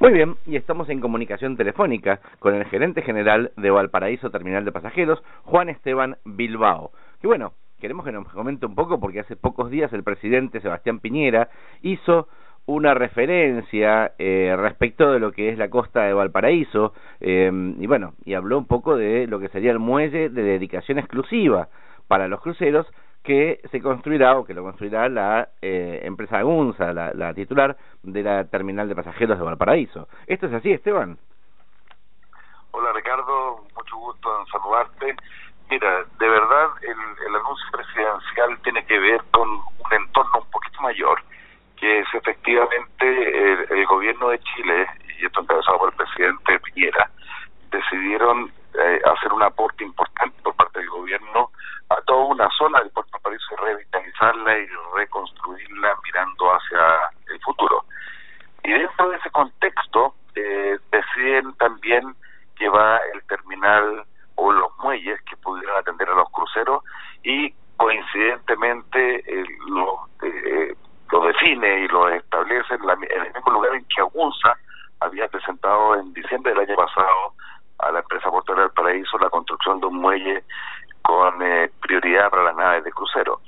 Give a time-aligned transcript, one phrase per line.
[0.00, 4.70] Muy bien, y estamos en comunicación telefónica con el gerente general de Valparaíso Terminal de
[4.70, 6.92] Pasajeros, Juan Esteban Bilbao.
[7.20, 11.00] Y bueno, queremos que nos comente un poco porque hace pocos días el presidente Sebastián
[11.00, 11.48] Piñera
[11.82, 12.28] hizo
[12.66, 18.12] una referencia eh, respecto de lo que es la costa de Valparaíso eh, y bueno,
[18.24, 21.70] y habló un poco de lo que sería el muelle de dedicación exclusiva
[22.06, 22.86] para los cruceros
[23.22, 28.44] que se construirá o que lo construirá la eh, empresa Gunza, la, titular de la
[28.44, 30.08] terminal de pasajeros de Valparaíso.
[30.26, 31.18] ¿Esto es así, Esteban?
[32.70, 35.16] Hola Ricardo, mucho gusto en saludarte.
[35.70, 40.80] Mira, de verdad el, el anuncio presidencial tiene que ver con un entorno un poquito
[40.80, 41.20] mayor,
[41.76, 44.86] que es efectivamente el, gobierno de Chile,
[45.18, 47.10] y esto encabezado por el presidente Piñera,
[47.70, 51.50] decidieron eh, hacer un aporte importante por parte del gobierno
[51.90, 52.82] a toda una zona
[53.56, 57.84] revitalizarla y reconstruirla mirando hacia el futuro.
[58.64, 62.14] Y dentro de ese contexto eh, deciden también
[62.56, 66.82] que va el terminal o los muelles que pudieran atender a los cruceros
[67.22, 70.74] y coincidentemente eh, lo, eh,
[71.26, 74.56] define y lo establece en, en el mismo lugar en que Agunza
[75.00, 77.34] había presentado en diciembre del año pasado
[77.78, 80.44] a la empresa portuaria del Paraíso la construcción de un muelle
[81.02, 83.40] con eh, prioridad para las naves de crucero.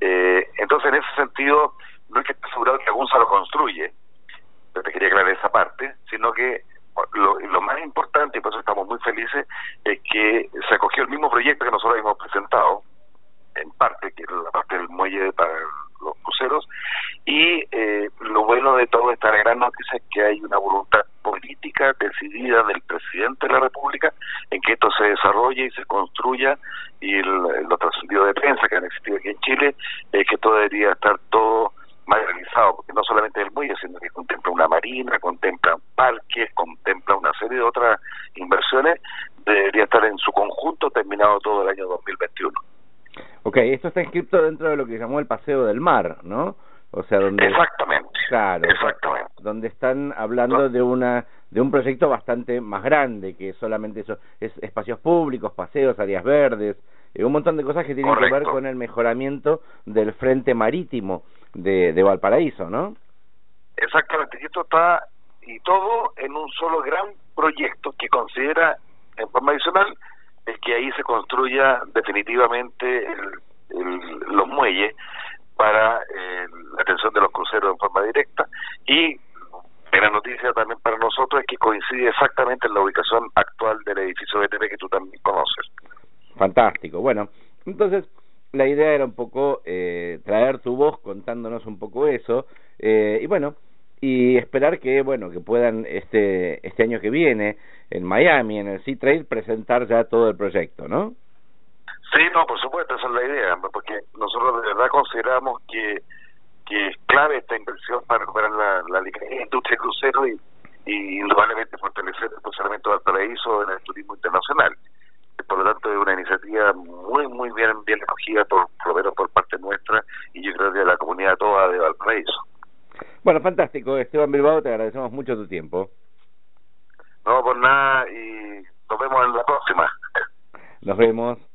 [0.00, 1.74] Eh, entonces, en ese sentido,
[2.10, 3.92] no es que esté asegurado que Agunza lo construye,
[4.72, 6.62] pero te quería aclarar esa parte, sino que
[7.12, 9.46] lo, más importante, y por eso estamos muy felices,
[9.84, 12.82] es que se acogió el mismo proyecto que nosotros hemos presentado,
[13.56, 15.52] en parte, que es la parte del muelle para
[16.00, 16.68] los cruceros,
[17.24, 21.04] y eh, lo bueno de todo esta gran noticia es que hay una voluntad
[21.74, 24.12] política decidida del presidente de la República
[24.50, 26.58] en que esto se desarrolle y se construya
[27.00, 29.74] y el, los trascendidos de prensa que han existido aquí en Chile
[30.12, 31.72] es que todo debería estar todo
[32.06, 37.16] más realizado, porque no solamente el muelle, sino que contempla una marina, contempla parques, contempla
[37.16, 37.98] una serie de otras
[38.34, 39.00] inversiones,
[39.44, 42.52] debería estar en su conjunto terminado todo el año 2021.
[43.44, 46.56] Ok, esto está inscrito dentro de lo que llamó el Paseo del Mar, ¿no?
[46.90, 52.60] O sea, donde exactamente, claro, exactamente, donde están hablando de una de un proyecto bastante
[52.60, 56.76] más grande que solamente eso es espacios públicos, paseos, áreas verdes,
[57.14, 61.22] eh, un montón de cosas que tienen que ver con el mejoramiento del frente marítimo
[61.54, 62.96] de, de Valparaíso, ¿no?
[63.76, 65.04] Exactamente, y esto está
[65.42, 68.76] y todo en un solo gran proyecto que considera
[69.16, 69.94] en forma adicional
[70.46, 74.94] es que ahí se construya definitivamente el, los muelles
[75.56, 76.00] para
[77.12, 78.46] de los cruceros en forma directa
[78.86, 79.18] y
[80.00, 84.40] la noticia también para nosotros es que coincide exactamente en la ubicación actual del edificio
[84.40, 85.70] BTP que tú también conoces.
[86.36, 87.00] Fantástico.
[87.00, 87.28] Bueno,
[87.64, 88.04] entonces
[88.52, 92.46] la idea era un poco eh, traer tu voz contándonos un poco eso
[92.78, 93.54] eh, y bueno
[94.00, 97.56] y esperar que bueno que puedan este este año que viene
[97.90, 101.14] en Miami en el Sea Trail presentar ya todo el proyecto, ¿no?
[102.12, 105.98] Sí, no, por supuesto, esa es la idea, porque nosotros de verdad consideramos que,
[106.66, 109.02] que es clave esta inversión para recuperar la, la,
[109.42, 110.40] industria crucero y,
[110.86, 114.74] y indudablemente fortalecer el funcionamiento del paraíso en el turismo internacional.
[115.46, 119.14] Por lo tanto, es una iniciativa muy, muy bien bien acogida, por, por lo menos
[119.14, 120.02] por parte nuestra,
[120.32, 122.46] y yo creo que de la comunidad toda de Valparaíso.
[123.22, 123.96] Bueno, fantástico.
[123.98, 125.90] Esteban Bilbao, te agradecemos mucho tu tiempo.
[127.26, 129.90] No, por nada, y nos vemos en la próxima.
[130.82, 131.53] Nos vemos.